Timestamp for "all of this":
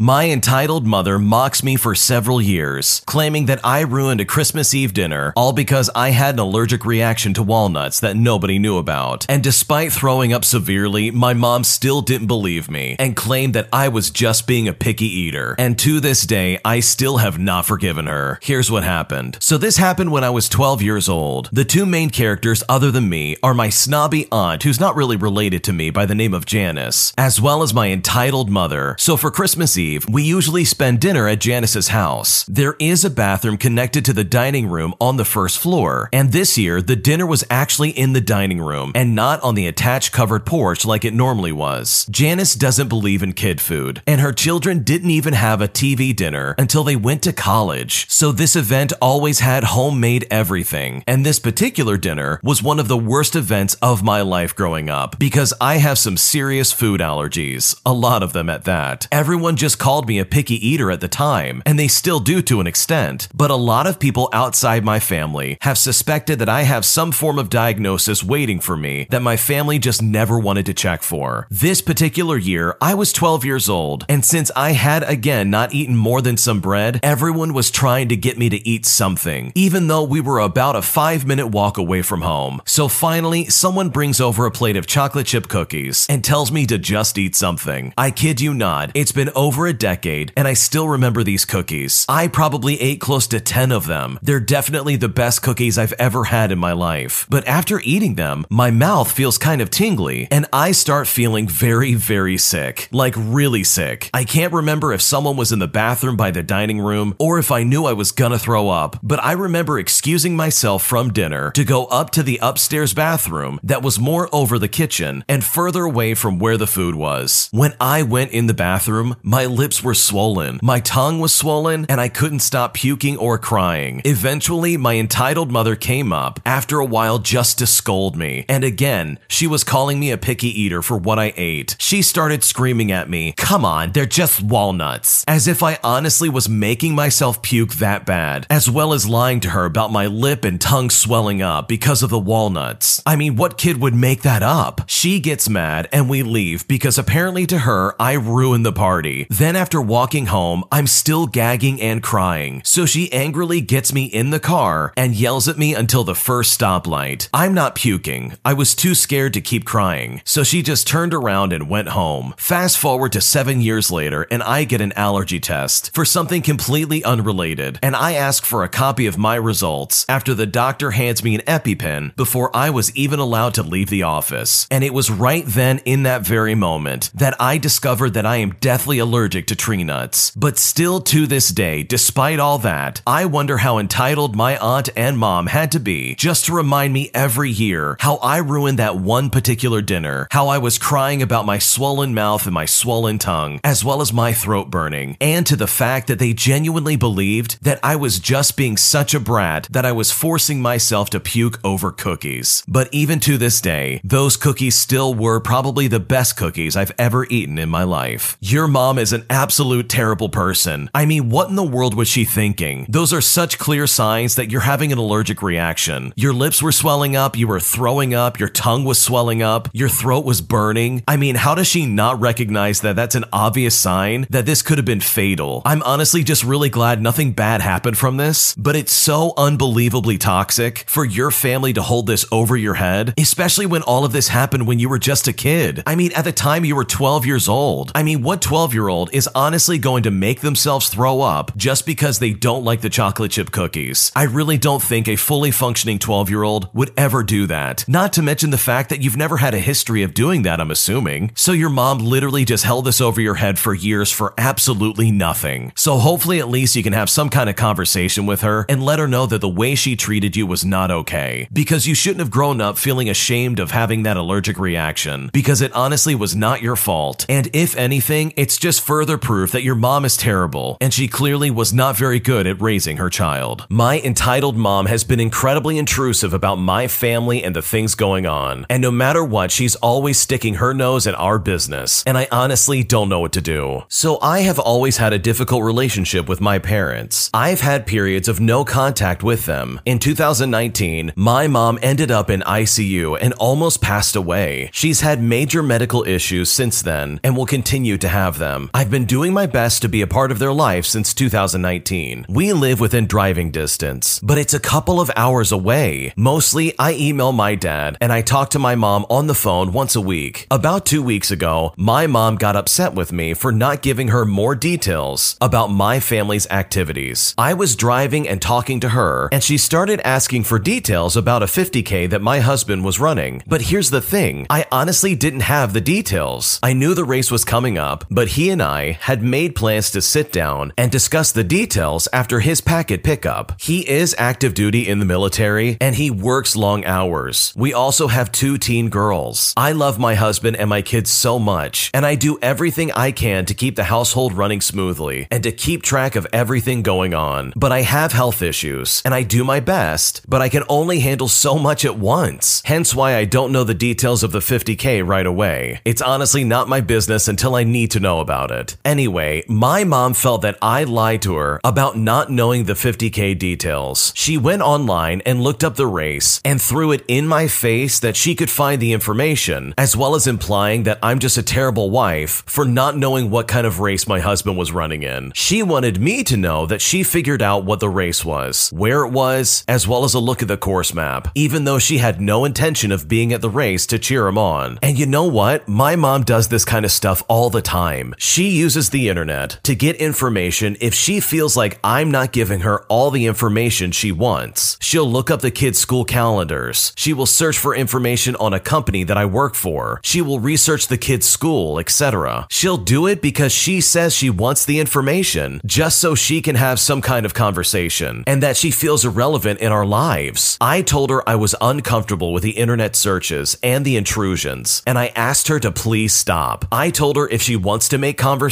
233.82-234.28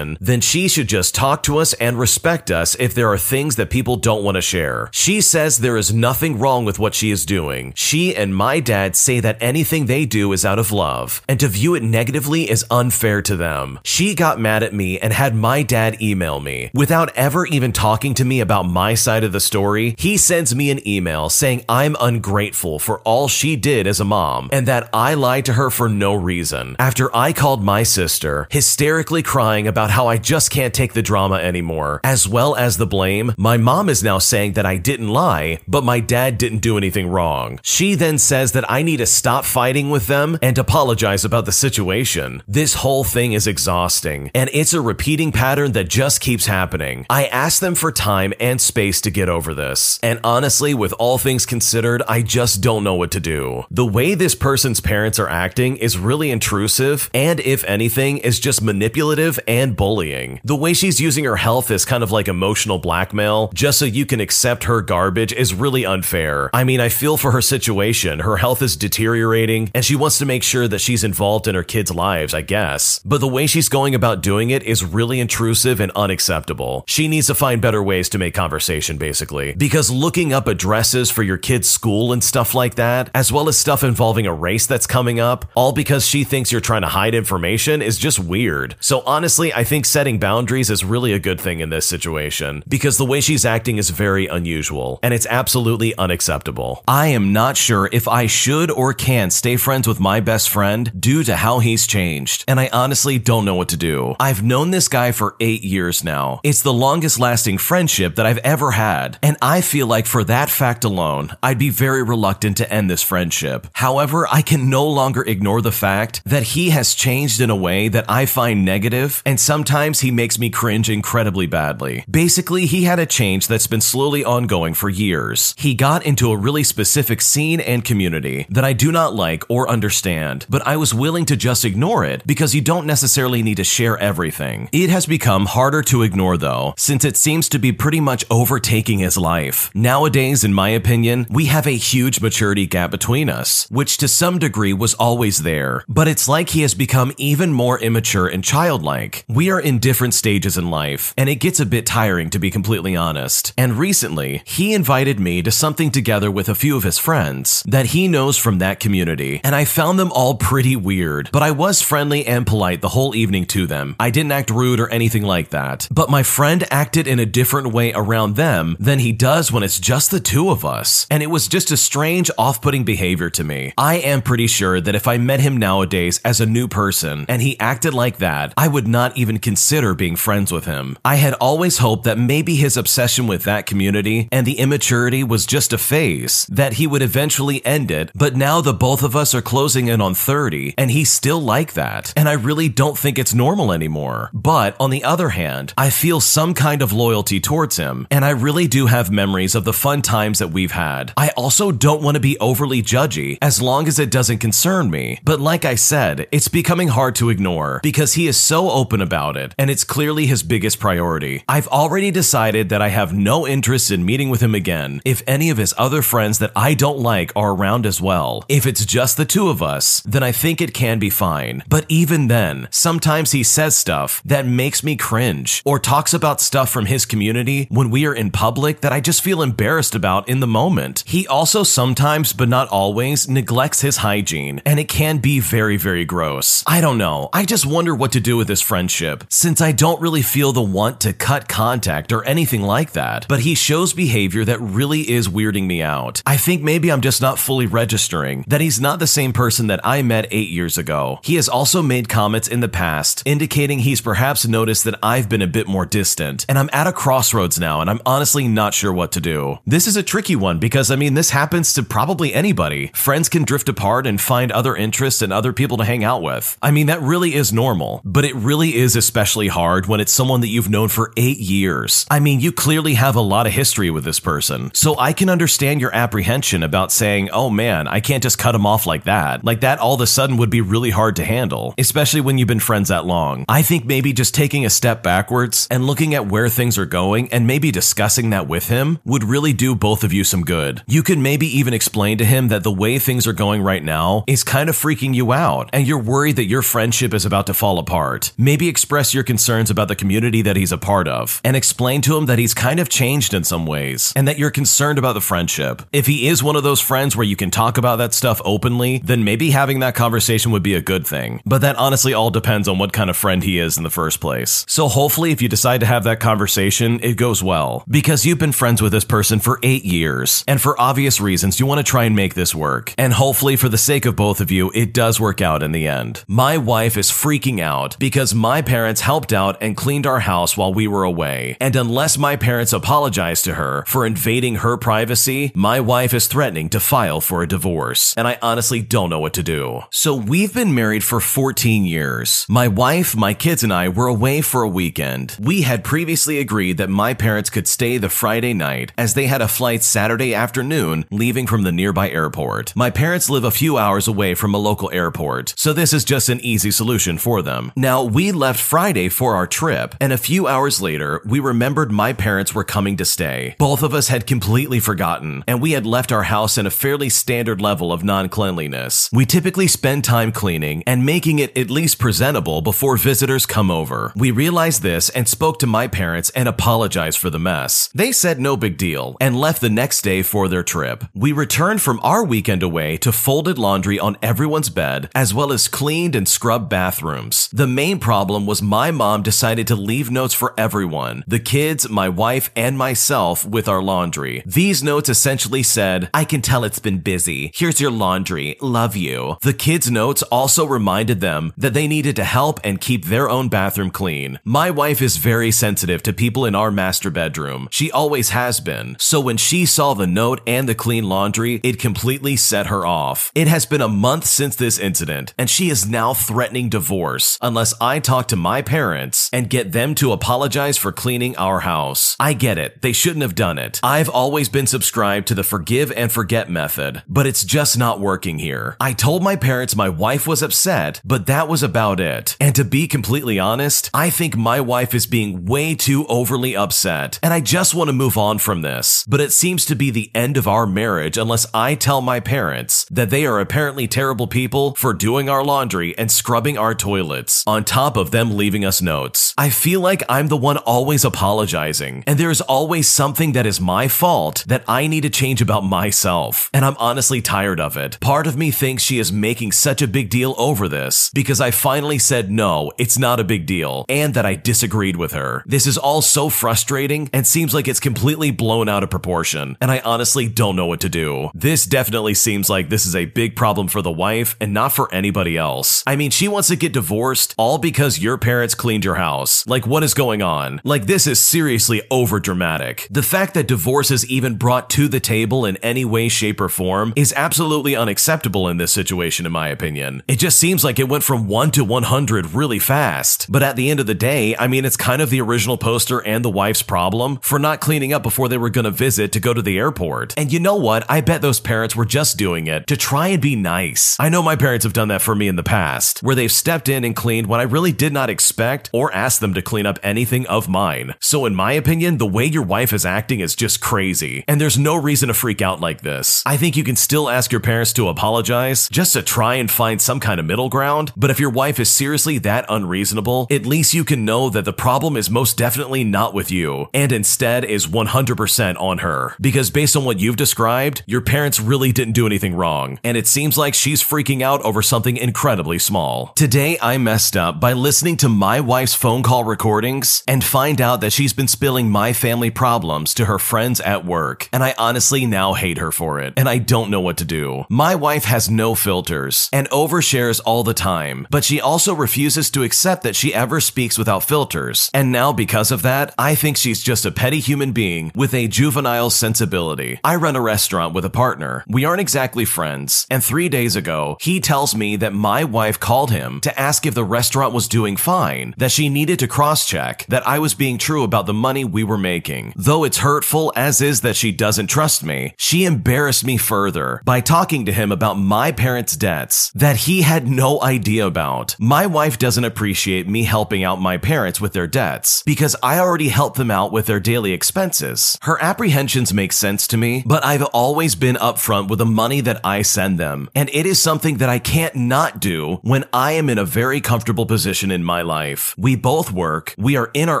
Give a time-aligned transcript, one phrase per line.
[0.20, 3.70] then she should just talk to us and respect us if there are things that
[3.70, 4.88] people don't want to share.
[4.92, 7.72] She says there is nothing wrong with what she is doing.
[7.74, 11.48] She and my dad say that anything they do is out of love, and to
[11.48, 13.78] view it negatively is unfair to them.
[13.84, 16.70] She got mad at me and had my dad email me.
[16.74, 20.70] Without ever even talking to me about my side of the story, he sends me
[20.70, 25.14] an email saying I'm ungrateful for all she did as a mom and that I
[25.14, 26.76] lied to her for no reason.
[26.78, 31.36] After I called my sister, hysterically crying about how I just can't take the drama
[31.36, 35.60] anymore, as well as the blame, my mom is now saying that I didn't lie,
[35.68, 37.60] but my dad didn't do anything wrong.
[37.62, 41.52] She then says that I need to stop fighting with them and apologize about the
[41.52, 42.42] situation.
[42.48, 47.06] This whole thing is exhausting, and it's a repeating pattern that just keeps happening.
[47.08, 51.16] I asked them for time and space to get over this, and honestly, with all
[51.16, 53.66] things considered, I just don't know what to do.
[53.70, 58.62] The way this person's parents are acting is really intrusive, and if anything, is just
[58.62, 60.40] manipulative and bullying.
[60.44, 64.06] The way she's using her health as kind of like emotional blackmail just so you
[64.06, 66.48] can accept her garbage is really unfair.
[66.54, 68.20] I mean, I feel for her situation.
[68.20, 71.64] Her health is deteriorating, and she wants to make sure that she's involved in her
[71.64, 73.00] kids' lives, I guess.
[73.04, 76.84] But the way she's going about doing it is really intrusive and unacceptable.
[76.86, 79.54] She needs to find better ways to make conversation, basically.
[79.54, 83.58] Because looking up addresses for your kid's school and stuff like that, as well as
[83.58, 87.14] stuff involving a race that's coming up, all because she thinks you're trying to hide
[87.14, 88.76] information, is just weird.
[88.80, 92.98] So honestly, I think setting boundaries is really a good thing in this situation, because
[92.98, 96.84] the way she's acting is very unusual, and it's absolutely unacceptable.
[96.86, 100.92] I am not sure if I should or can stay friends with my best friend
[101.00, 104.14] due to how he's changed, and I honestly don't know what to do.
[104.20, 106.40] I've known this guy for eight years now.
[106.44, 110.50] It's the longest lasting friendship that I've ever had, and I feel like for that
[110.50, 113.68] fact alone, I'd be very reluctant to end this friendship.
[113.72, 117.88] However, I can no longer ignore the fact that he has changed in a way
[117.88, 122.04] that I find negative, and sometimes he makes me cringe incredibly badly.
[122.10, 125.54] Basically, he had a change that's been slowly ongoing for years.
[125.58, 129.68] He got into a really specific scene and community that I do not like or
[129.68, 133.64] understand, but I was willing to just ignore it because you don't necessarily need to
[133.64, 134.68] share everything.
[134.72, 138.98] It has become harder to ignore though, since it seems to be pretty much overtaking
[138.98, 139.70] his life.
[139.74, 144.38] Nowadays, in my opinion, we have a huge maturity gap between us, which to some
[144.38, 148.87] degree was always there, but it's like he has become even more immature and childlike.
[149.28, 152.50] We are in different stages in life, and it gets a bit tiring to be
[152.50, 153.52] completely honest.
[153.56, 157.86] And recently, he invited me to something together with a few of his friends that
[157.86, 161.82] he knows from that community, and I found them all pretty weird, but I was
[161.82, 163.96] friendly and polite the whole evening to them.
[164.00, 167.72] I didn't act rude or anything like that, but my friend acted in a different
[167.72, 171.30] way around them than he does when it's just the two of us, and it
[171.30, 173.72] was just a strange, off putting behavior to me.
[173.76, 177.42] I am pretty sure that if I met him nowadays as a new person and
[177.42, 180.96] he acted like that, I would would not even consider being friends with him.
[181.04, 185.46] I had always hoped that maybe his obsession with that community and the immaturity was
[185.46, 189.34] just a phase, that he would eventually end it, but now the both of us
[189.34, 192.12] are closing in on 30 and he's still like that.
[192.16, 194.30] And I really don't think it's normal anymore.
[194.32, 198.30] But on the other hand, I feel some kind of loyalty towards him, and I
[198.30, 201.12] really do have memories of the fun times that we've had.
[201.16, 205.18] I also don't want to be overly judgy as long as it doesn't concern me.
[205.24, 209.36] But like I said, it's becoming hard to ignore because he is so open about
[209.36, 211.44] it, and it's clearly his biggest priority.
[211.48, 215.50] I've already decided that I have no interest in meeting with him again if any
[215.50, 218.44] of his other friends that I don't like are around as well.
[218.48, 221.62] If it's just the two of us, then I think it can be fine.
[221.68, 226.70] But even then, sometimes he says stuff that makes me cringe or talks about stuff
[226.70, 230.40] from his community when we are in public that I just feel embarrassed about in
[230.40, 231.04] the moment.
[231.06, 236.04] He also sometimes, but not always, neglects his hygiene, and it can be very, very
[236.04, 236.64] gross.
[236.66, 237.28] I don't know.
[237.32, 240.62] I just wonder what to do with this friendship, since I don't really feel the
[240.62, 245.28] want to cut contact or anything like that, but he shows behavior that really is
[245.28, 246.22] weirding me out.
[246.26, 249.80] I think maybe I'm just not fully registering that he's not the same person that
[249.84, 251.20] I met eight years ago.
[251.22, 255.42] He has also made comments in the past indicating he's perhaps noticed that I've been
[255.42, 258.92] a bit more distant, and I'm at a crossroads now, and I'm honestly not sure
[258.92, 259.58] what to do.
[259.66, 262.90] This is a tricky one because I mean, this happens to probably anybody.
[262.94, 266.56] Friends can drift apart and find other interests and other people to hang out with.
[266.62, 270.40] I mean, that really is normal, but it really is especially hard when it's someone
[270.40, 272.06] that you've known for eight years.
[272.10, 275.28] I mean, you clearly have a lot of history with this person, so I can
[275.28, 279.44] understand your apprehension about saying, oh man, I can't just cut him off like that.
[279.44, 282.48] Like that all of a sudden would be really hard to handle, especially when you've
[282.48, 283.44] been friends that long.
[283.50, 287.30] I think maybe just taking a step backwards and looking at where things are going
[287.30, 290.82] and maybe discussing that with him would really do both of you some good.
[290.86, 294.24] You could maybe even explain to him that the way things are going right now
[294.26, 297.54] is kind of freaking you out and you're worried that your friendship is about to
[297.54, 298.32] fall apart.
[298.40, 302.16] Maybe express your concerns about the community that he's a part of and explain to
[302.16, 305.20] him that he's kind of changed in some ways and that you're concerned about the
[305.20, 305.82] friendship.
[305.92, 308.98] If he is one of those friends where you can talk about that stuff openly,
[308.98, 311.42] then maybe having that conversation would be a good thing.
[311.44, 314.20] But that honestly all depends on what kind of friend he is in the first
[314.20, 314.64] place.
[314.68, 317.82] So hopefully, if you decide to have that conversation, it goes well.
[317.88, 321.66] Because you've been friends with this person for eight years, and for obvious reasons, you
[321.66, 322.94] want to try and make this work.
[322.96, 325.88] And hopefully, for the sake of both of you, it does work out in the
[325.88, 326.22] end.
[326.28, 330.74] My wife is freaking out because my parents helped out and cleaned our house while
[330.74, 331.56] we were away.
[331.60, 336.68] And unless my parents apologize to her for invading her privacy, my wife is threatening
[336.70, 338.14] to file for a divorce.
[338.16, 339.82] And I honestly don't know what to do.
[339.92, 342.44] So we've been married for 14 years.
[342.48, 345.36] My wife, my kids, and I were away for a weekend.
[345.38, 349.42] We had previously agreed that my parents could stay the Friday night as they had
[349.42, 352.74] a flight Saturday afternoon leaving from the nearby airport.
[352.74, 356.28] My parents live a few hours away from a local airport, so this is just
[356.28, 357.70] an easy solution for them.
[357.76, 362.14] Now, we left Friday for our trip, and a few hours later, we remembered my
[362.14, 363.54] parents were coming to stay.
[363.58, 367.10] Both of us had completely forgotten, and we had left our house in a fairly
[367.10, 369.10] standard level of non cleanliness.
[369.12, 374.12] We typically spend time cleaning and making it at least presentable before visitors come over.
[374.16, 377.90] We realized this and spoke to my parents and apologized for the mess.
[377.94, 381.04] They said no big deal and left the next day for their trip.
[381.14, 385.68] We returned from our weekend away to folded laundry on everyone's bed, as well as
[385.68, 387.50] cleaned and scrubbed bathrooms.
[387.52, 392.08] The main problem was my mom decided to leave notes for everyone the kids, my
[392.08, 394.42] wife, and myself with our laundry.
[394.46, 397.50] These notes essentially said, I can tell it's been busy.
[397.54, 398.56] Here's your laundry.
[398.60, 399.36] Love you.
[399.42, 403.48] The kids' notes also reminded them that they needed to help and keep their own
[403.48, 404.38] bathroom clean.
[404.44, 407.68] My wife is very sensitive to people in our master bedroom.
[407.70, 408.96] She always has been.
[408.98, 413.32] So when she saw the note and the clean laundry, it completely set her off.
[413.34, 417.74] It has been a month since this incident, and she is now threatening divorce unless
[417.80, 422.14] I talk to my parents and get them to apologize for cleaning our house.
[422.20, 422.82] I get it.
[422.82, 423.80] They shouldn't have done it.
[423.82, 428.38] I've always been subscribed to the forgive and forget method, but it's just not working
[428.38, 428.76] here.
[428.78, 432.36] I told my parents my wife was upset, but that was about it.
[432.38, 437.18] And to be completely honest, I think my wife is being way too overly upset,
[437.22, 439.02] and I just want to move on from this.
[439.08, 442.84] But it seems to be the end of our marriage unless I tell my parents
[442.90, 447.64] that they are apparently terrible people for doing our laundry and scrubbing our toilets, on
[447.64, 449.32] top of them leaving us notes.
[449.38, 453.86] I feel like I'm the one always apologizing, and there's always something that is my
[453.86, 458.00] fault that I need to change about myself, and I'm honestly tired of it.
[458.00, 461.52] Part of me thinks she is making such a big deal over this because I
[461.52, 465.44] finally said no, it's not a big deal, and that I disagreed with her.
[465.46, 469.70] This is all so frustrating and seems like it's completely blown out of proportion, and
[469.70, 471.30] I honestly don't know what to do.
[471.32, 474.92] This definitely seems like this is a big problem for the wife and not for
[474.92, 475.84] anybody else.
[475.86, 477.67] I mean, she wants to get divorced all because
[478.00, 479.46] your parents cleaned your house.
[479.46, 480.60] Like, what is going on?
[480.64, 482.86] Like, this is seriously over dramatic.
[482.90, 486.48] The fact that divorce is even brought to the table in any way, shape, or
[486.48, 490.02] form is absolutely unacceptable in this situation, in my opinion.
[490.08, 493.30] It just seems like it went from 1 to 100 really fast.
[493.30, 495.98] But at the end of the day, I mean, it's kind of the original poster
[496.06, 499.20] and the wife's problem for not cleaning up before they were going to visit to
[499.20, 500.14] go to the airport.
[500.16, 500.84] And you know what?
[500.88, 503.96] I bet those parents were just doing it to try and be nice.
[504.00, 506.68] I know my parents have done that for me in the past, where they've stepped
[506.68, 509.78] in and cleaned when I really did not expect or ask them to clean up
[509.82, 510.94] anything of mine.
[511.00, 514.58] So, in my opinion, the way your wife is acting is just crazy, and there's
[514.58, 516.22] no reason to freak out like this.
[516.24, 519.82] I think you can still ask your parents to apologize just to try and find
[519.82, 523.74] some kind of middle ground, but if your wife is seriously that unreasonable, at least
[523.74, 527.66] you can know that the problem is most definitely not with you, and instead is
[527.66, 529.14] 100% on her.
[529.20, 533.06] Because based on what you've described, your parents really didn't do anything wrong, and it
[533.06, 536.12] seems like she's freaking out over something incredibly small.
[536.14, 540.80] Today, I messed up by listening to my wife's phone call recordings and find out
[540.80, 545.06] that she's been spilling my family problems to her friends at work, and I honestly
[545.06, 547.44] now hate her for it, and I don't know what to do.
[547.48, 552.42] My wife has no filters and overshares all the time, but she also refuses to
[552.42, 556.62] accept that she ever speaks without filters, and now because of that, I think she's
[556.62, 559.80] just a petty human being with a juvenile sensibility.
[559.84, 561.44] I run a restaurant with a partner.
[561.48, 565.90] We aren't exactly friends, and three days ago, he tells me that my wife called
[565.90, 569.86] him to ask if the restaurant was doing fine, that she needed to cross check
[569.86, 572.32] that I was being true about the money we were making.
[572.34, 577.00] Though it's hurtful as is that she doesn't trust me, she embarrassed me further by
[577.00, 581.36] talking to him about my parents' debts that he had no idea about.
[581.38, 585.90] My wife doesn't appreciate me helping out my parents with their debts because I already
[585.90, 587.96] helped them out with their daily expenses.
[588.02, 592.20] Her apprehensions make sense to me, but I've always been upfront with the money that
[592.24, 596.10] I send them, and it is something that I can't not do when I am
[596.10, 598.34] in a very comfortable position in my life.
[598.38, 600.00] We both work, we are in our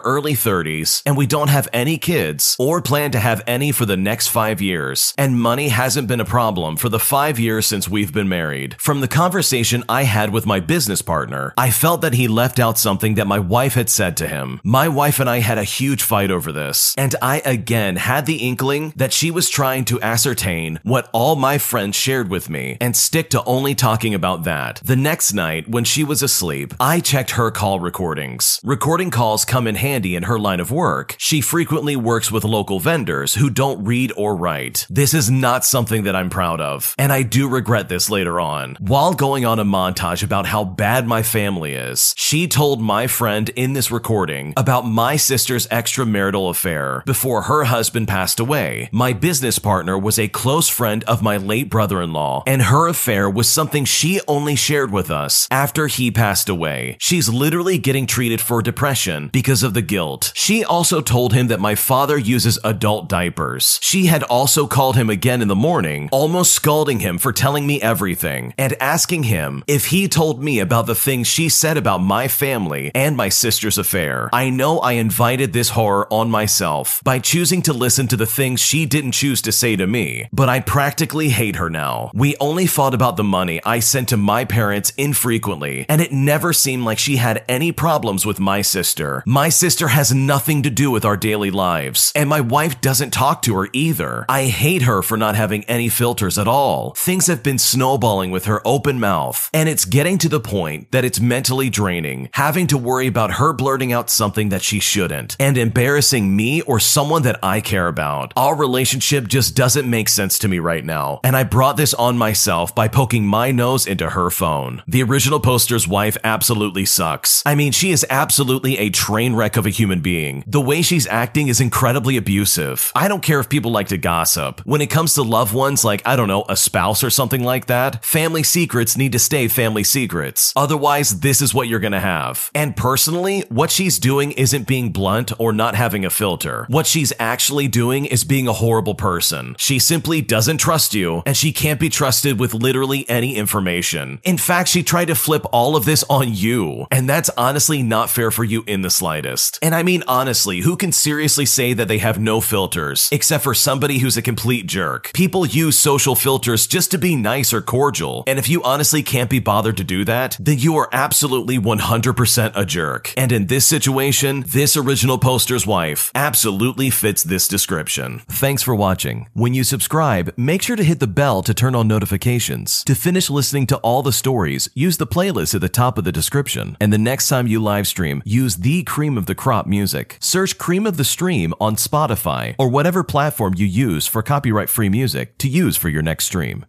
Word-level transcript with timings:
early 0.00 0.34
30s, 0.34 1.02
and 1.04 1.16
we 1.16 1.26
don't 1.26 1.48
have 1.48 1.68
any 1.72 1.98
kids 1.98 2.56
or 2.58 2.80
plan 2.80 3.10
to 3.12 3.18
have 3.18 3.42
any 3.46 3.72
for 3.72 3.86
the 3.86 3.96
next 3.96 4.28
five 4.28 4.60
years, 4.60 5.14
and 5.18 5.40
money 5.40 5.68
hasn't 5.68 6.08
been 6.08 6.20
a 6.20 6.24
problem 6.24 6.76
for 6.76 6.88
the 6.88 6.98
five 6.98 7.38
years 7.38 7.66
since 7.66 7.88
we've 7.88 8.12
been 8.12 8.28
married. 8.28 8.76
From 8.78 9.00
the 9.00 9.08
conversation 9.08 9.84
I 9.88 10.04
had 10.04 10.32
with 10.32 10.46
my 10.46 10.60
business 10.60 11.02
partner, 11.02 11.54
I 11.56 11.70
felt 11.70 12.00
that 12.02 12.14
he 12.14 12.28
left 12.28 12.58
out 12.58 12.78
something 12.78 13.14
that 13.14 13.26
my 13.26 13.38
wife 13.38 13.74
had 13.74 13.90
said 13.90 14.16
to 14.18 14.28
him. 14.28 14.60
My 14.62 14.88
wife 14.88 15.20
and 15.20 15.28
I 15.28 15.40
had 15.40 15.58
a 15.58 15.64
huge 15.64 16.02
fight 16.02 16.30
over 16.30 16.52
this, 16.52 16.94
and 16.96 17.14
I 17.20 17.40
again 17.44 17.96
had 17.96 18.26
the 18.26 18.36
inkling 18.48 18.92
that 18.96 19.12
she 19.12 19.30
was 19.30 19.50
trying 19.50 19.84
to 19.86 20.00
ascertain 20.00 20.80
what 20.82 21.08
all 21.12 21.36
my 21.36 21.58
friends 21.58 21.96
shared 21.96 22.30
with 22.30 22.48
me 22.48 22.76
and 22.80 22.96
stick 22.96 23.30
to 23.30 23.44
only 23.44 23.74
talking 23.74 24.14
about 24.14 24.44
that. 24.44 24.80
The 24.84 24.96
next 24.96 25.32
night, 25.32 25.68
when 25.68 25.84
she 25.84 26.04
was 26.04 26.22
asleep, 26.22 26.74
I 26.80 27.00
checked 27.08 27.30
her 27.30 27.50
call 27.50 27.80
recordings. 27.80 28.60
Recording 28.62 29.10
calls 29.10 29.46
come 29.46 29.66
in 29.66 29.76
handy 29.76 30.14
in 30.14 30.24
her 30.24 30.38
line 30.38 30.60
of 30.60 30.70
work. 30.70 31.16
She 31.16 31.40
frequently 31.40 31.96
works 31.96 32.30
with 32.30 32.44
local 32.44 32.80
vendors 32.80 33.36
who 33.36 33.48
don't 33.48 33.82
read 33.82 34.12
or 34.14 34.36
write. 34.36 34.86
This 34.90 35.14
is 35.14 35.30
not 35.30 35.64
something 35.64 36.02
that 36.02 36.14
I'm 36.14 36.28
proud 36.28 36.60
of, 36.60 36.94
and 36.98 37.10
I 37.10 37.22
do 37.22 37.48
regret 37.48 37.88
this 37.88 38.10
later 38.10 38.38
on. 38.38 38.76
While 38.78 39.14
going 39.14 39.46
on 39.46 39.58
a 39.58 39.64
montage 39.64 40.22
about 40.22 40.44
how 40.44 40.64
bad 40.64 41.06
my 41.06 41.22
family 41.22 41.72
is, 41.72 42.12
she 42.18 42.46
told 42.46 42.82
my 42.82 43.06
friend 43.06 43.48
in 43.56 43.72
this 43.72 43.90
recording 43.90 44.52
about 44.54 44.82
my 44.82 45.16
sister's 45.16 45.66
extramarital 45.68 46.50
affair 46.50 47.02
before 47.06 47.42
her 47.42 47.64
husband 47.64 48.06
passed 48.06 48.38
away. 48.38 48.90
My 48.92 49.14
business 49.14 49.58
partner 49.58 49.96
was 49.98 50.18
a 50.18 50.28
close 50.28 50.68
friend 50.68 51.04
of 51.04 51.22
my 51.22 51.38
late 51.38 51.70
brother 51.70 52.02
in 52.02 52.12
law, 52.12 52.42
and 52.46 52.60
her 52.60 52.86
affair 52.86 53.30
was 53.30 53.48
something 53.48 53.86
she 53.86 54.20
only 54.28 54.56
shared 54.56 54.90
with 54.90 55.10
us 55.10 55.48
after 55.50 55.86
he 55.86 56.10
passed 56.10 56.50
away. 56.50 56.96
She's 56.98 57.28
literally 57.28 57.78
getting 57.78 58.06
treated 58.06 58.40
for 58.40 58.60
depression 58.60 59.28
because 59.28 59.62
of 59.62 59.72
the 59.72 59.82
guilt. 59.82 60.32
She 60.34 60.64
also 60.64 61.00
told 61.00 61.32
him 61.32 61.46
that 61.46 61.60
my 61.60 61.74
father 61.74 62.18
uses 62.18 62.58
adult 62.64 63.08
diapers. 63.08 63.78
She 63.82 64.06
had 64.06 64.24
also 64.24 64.66
called 64.66 64.96
him 64.96 65.08
again 65.08 65.40
in 65.40 65.48
the 65.48 65.54
morning, 65.54 66.08
almost 66.10 66.52
scalding 66.52 67.00
him 67.00 67.18
for 67.18 67.32
telling 67.32 67.66
me 67.66 67.80
everything 67.80 68.52
and 68.58 68.74
asking 68.80 69.24
him 69.24 69.62
if 69.66 69.86
he 69.86 70.08
told 70.08 70.42
me 70.42 70.58
about 70.58 70.86
the 70.86 70.94
things 70.94 71.28
she 71.28 71.48
said 71.48 71.76
about 71.76 71.98
my 71.98 72.26
family 72.26 72.90
and 72.94 73.16
my 73.16 73.28
sister's 73.28 73.78
affair. 73.78 74.28
I 74.32 74.50
know 74.50 74.80
I 74.80 74.92
invited 74.92 75.52
this 75.52 75.70
horror 75.70 76.12
on 76.12 76.30
myself 76.30 77.00
by 77.04 77.20
choosing 77.20 77.62
to 77.62 77.72
listen 77.72 78.08
to 78.08 78.16
the 78.16 78.26
things 78.26 78.60
she 78.60 78.86
didn't 78.86 79.12
choose 79.12 79.40
to 79.42 79.52
say 79.52 79.76
to 79.76 79.86
me, 79.86 80.28
but 80.32 80.48
I 80.48 80.60
practically 80.60 81.28
hate 81.28 81.56
her 81.56 81.70
now. 81.70 82.10
We 82.12 82.36
only 82.40 82.66
fought 82.66 82.94
about 82.94 83.16
the 83.16 83.24
money 83.24 83.60
I 83.64 83.78
sent 83.78 84.08
to 84.08 84.16
my 84.16 84.44
parents 84.44 84.92
infrequently, 84.96 85.86
and 85.88 86.00
it 86.00 86.12
never 86.12 86.52
seemed 86.52 86.87
like 86.88 86.98
she 86.98 87.16
had 87.16 87.44
any 87.48 87.70
problems 87.70 88.24
with 88.24 88.40
my 88.40 88.62
sister. 88.62 89.22
My 89.26 89.50
sister 89.50 89.88
has 89.88 90.12
nothing 90.12 90.62
to 90.62 90.70
do 90.70 90.90
with 90.90 91.04
our 91.04 91.16
daily 91.16 91.50
lives, 91.50 92.10
and 92.16 92.28
my 92.28 92.40
wife 92.40 92.80
doesn't 92.80 93.12
talk 93.12 93.42
to 93.42 93.54
her 93.56 93.68
either. 93.74 94.24
I 94.28 94.46
hate 94.46 94.82
her 94.82 95.02
for 95.02 95.18
not 95.18 95.36
having 95.36 95.64
any 95.64 95.90
filters 95.90 96.38
at 96.38 96.48
all. 96.48 96.94
Things 96.94 97.26
have 97.26 97.42
been 97.42 97.58
snowballing 97.58 98.30
with 98.30 98.46
her 98.46 98.66
open 98.66 98.98
mouth, 98.98 99.50
and 99.52 99.68
it's 99.68 99.84
getting 99.84 100.16
to 100.18 100.30
the 100.30 100.40
point 100.40 100.90
that 100.92 101.04
it's 101.04 101.20
mentally 101.20 101.68
draining, 101.68 102.30
having 102.32 102.66
to 102.68 102.78
worry 102.78 103.06
about 103.06 103.32
her 103.32 103.52
blurting 103.52 103.92
out 103.92 104.08
something 104.08 104.48
that 104.48 104.62
she 104.62 104.80
shouldn't, 104.80 105.36
and 105.38 105.58
embarrassing 105.58 106.34
me 106.34 106.62
or 106.62 106.80
someone 106.80 107.22
that 107.22 107.38
I 107.42 107.60
care 107.60 107.88
about. 107.88 108.32
Our 108.34 108.56
relationship 108.56 109.28
just 109.28 109.54
doesn't 109.54 109.88
make 109.88 110.08
sense 110.08 110.38
to 110.38 110.48
me 110.48 110.58
right 110.58 110.84
now, 110.84 111.20
and 111.22 111.36
I 111.36 111.44
brought 111.44 111.76
this 111.76 111.92
on 111.92 112.16
myself 112.16 112.74
by 112.74 112.88
poking 112.88 113.26
my 113.26 113.52
nose 113.52 113.86
into 113.86 114.08
her 114.08 114.30
phone. 114.30 114.82
The 114.86 115.02
original 115.02 115.38
poster's 115.38 115.86
wife 115.86 116.16
absolutely 116.24 116.77
sucks. 116.84 117.42
I 117.46 117.54
mean, 117.54 117.72
she 117.72 117.90
is 117.90 118.06
absolutely 118.10 118.78
a 118.78 118.90
train 118.90 119.34
wreck 119.34 119.56
of 119.56 119.66
a 119.66 119.70
human 119.70 120.00
being. 120.00 120.44
The 120.46 120.60
way 120.60 120.82
she's 120.82 121.06
acting 121.06 121.48
is 121.48 121.60
incredibly 121.60 122.16
abusive. 122.16 122.92
I 122.94 123.08
don't 123.08 123.22
care 123.22 123.40
if 123.40 123.48
people 123.48 123.70
like 123.70 123.88
to 123.88 123.98
gossip. 123.98 124.60
When 124.64 124.80
it 124.80 124.90
comes 124.90 125.14
to 125.14 125.22
loved 125.22 125.54
ones, 125.54 125.84
like, 125.84 126.02
I 126.06 126.16
don't 126.16 126.28
know, 126.28 126.44
a 126.48 126.56
spouse 126.56 127.02
or 127.02 127.10
something 127.10 127.42
like 127.42 127.66
that, 127.66 128.04
family 128.04 128.42
secrets 128.42 128.96
need 128.96 129.12
to 129.12 129.18
stay 129.18 129.48
family 129.48 129.84
secrets. 129.84 130.52
Otherwise, 130.56 131.20
this 131.20 131.40
is 131.40 131.54
what 131.54 131.68
you're 131.68 131.80
gonna 131.80 132.00
have. 132.00 132.50
And 132.54 132.76
personally, 132.76 133.44
what 133.48 133.70
she's 133.70 133.98
doing 133.98 134.32
isn't 134.32 134.66
being 134.66 134.92
blunt 134.92 135.32
or 135.38 135.52
not 135.52 135.74
having 135.74 136.04
a 136.04 136.10
filter. 136.10 136.66
What 136.68 136.86
she's 136.86 137.12
actually 137.18 137.68
doing 137.68 138.04
is 138.04 138.24
being 138.24 138.48
a 138.48 138.52
horrible 138.52 138.94
person. 138.94 139.56
She 139.58 139.78
simply 139.78 140.20
doesn't 140.20 140.58
trust 140.58 140.94
you, 140.94 141.22
and 141.26 141.36
she 141.36 141.52
can't 141.52 141.80
be 141.80 141.88
trusted 141.88 142.38
with 142.38 142.54
literally 142.54 143.08
any 143.08 143.36
information. 143.36 144.20
In 144.24 144.38
fact, 144.38 144.68
she 144.68 144.82
tried 144.82 145.06
to 145.06 145.14
flip 145.14 145.44
all 145.52 145.76
of 145.76 145.84
this 145.84 146.04
on 146.08 146.34
and 146.90 147.08
that's 147.08 147.30
honestly 147.36 147.82
not 147.82 148.10
fair 148.10 148.30
for 148.30 148.44
you 148.44 148.64
in 148.66 148.82
the 148.82 148.90
slightest. 148.90 149.58
And 149.62 149.74
I 149.74 149.82
mean, 149.82 150.02
honestly, 150.06 150.60
who 150.60 150.76
can 150.76 150.92
seriously 150.92 151.46
say 151.46 151.72
that 151.72 151.88
they 151.88 151.98
have 151.98 152.18
no 152.18 152.40
filters, 152.40 153.08
except 153.12 153.44
for 153.44 153.54
somebody 153.54 153.98
who's 153.98 154.16
a 154.16 154.22
complete 154.22 154.66
jerk? 154.66 155.10
People 155.14 155.46
use 155.46 155.78
social 155.78 156.14
filters 156.14 156.66
just 156.66 156.90
to 156.90 156.98
be 156.98 157.16
nice 157.16 157.52
or 157.52 157.60
cordial, 157.60 158.24
and 158.26 158.38
if 158.38 158.48
you 158.48 158.62
honestly 158.62 159.02
can't 159.02 159.30
be 159.30 159.38
bothered 159.38 159.76
to 159.76 159.84
do 159.84 160.04
that, 160.04 160.36
then 160.40 160.58
you 160.58 160.76
are 160.76 160.88
absolutely 160.92 161.58
100% 161.58 162.52
a 162.54 162.64
jerk. 162.64 163.12
And 163.16 163.32
in 163.32 163.46
this 163.46 163.66
situation, 163.66 164.44
this 164.46 164.76
original 164.76 165.18
poster's 165.18 165.66
wife 165.66 166.10
absolutely 166.14 166.90
fits 166.90 167.22
this 167.22 167.48
description. 167.48 168.20
Thanks 168.28 168.62
for 168.62 168.74
watching. 168.74 169.28
When 169.32 169.54
you 169.54 169.64
subscribe, 169.64 170.32
make 170.36 170.62
sure 170.62 170.76
to 170.76 170.84
hit 170.84 171.00
the 171.00 171.06
bell 171.06 171.42
to 171.42 171.54
turn 171.54 171.74
on 171.74 171.88
notifications. 171.88 172.84
To 172.84 172.94
finish 172.94 173.30
listening 173.30 173.66
to 173.68 173.76
all 173.78 174.02
the 174.02 174.12
stories, 174.12 174.68
use 174.74 174.96
the 174.96 175.06
playlist 175.06 175.54
at 175.54 175.60
the 175.60 175.68
top 175.68 175.98
of 175.98 176.04
the 176.04 176.12
description. 176.12 176.57
Description. 176.58 176.76
And 176.80 176.92
the 176.92 176.98
next 176.98 177.28
time 177.28 177.46
you 177.46 177.62
live 177.62 177.86
stream, 177.86 178.22
use 178.24 178.56
the 178.56 178.82
cream 178.84 179.16
of 179.16 179.26
the 179.26 179.34
crop 179.34 179.66
music. 179.66 180.16
Search 180.20 180.58
Cream 180.58 180.86
of 180.86 180.96
the 180.96 181.04
Stream 181.04 181.54
on 181.60 181.76
Spotify 181.76 182.54
or 182.58 182.68
whatever 182.68 183.04
platform 183.04 183.54
you 183.56 183.66
use 183.66 184.06
for 184.06 184.22
copyright 184.22 184.68
free 184.68 184.88
music 184.88 185.38
to 185.38 185.48
use 185.48 185.76
for 185.76 185.88
your 185.88 186.02
next 186.02 186.24
stream. 186.24 186.64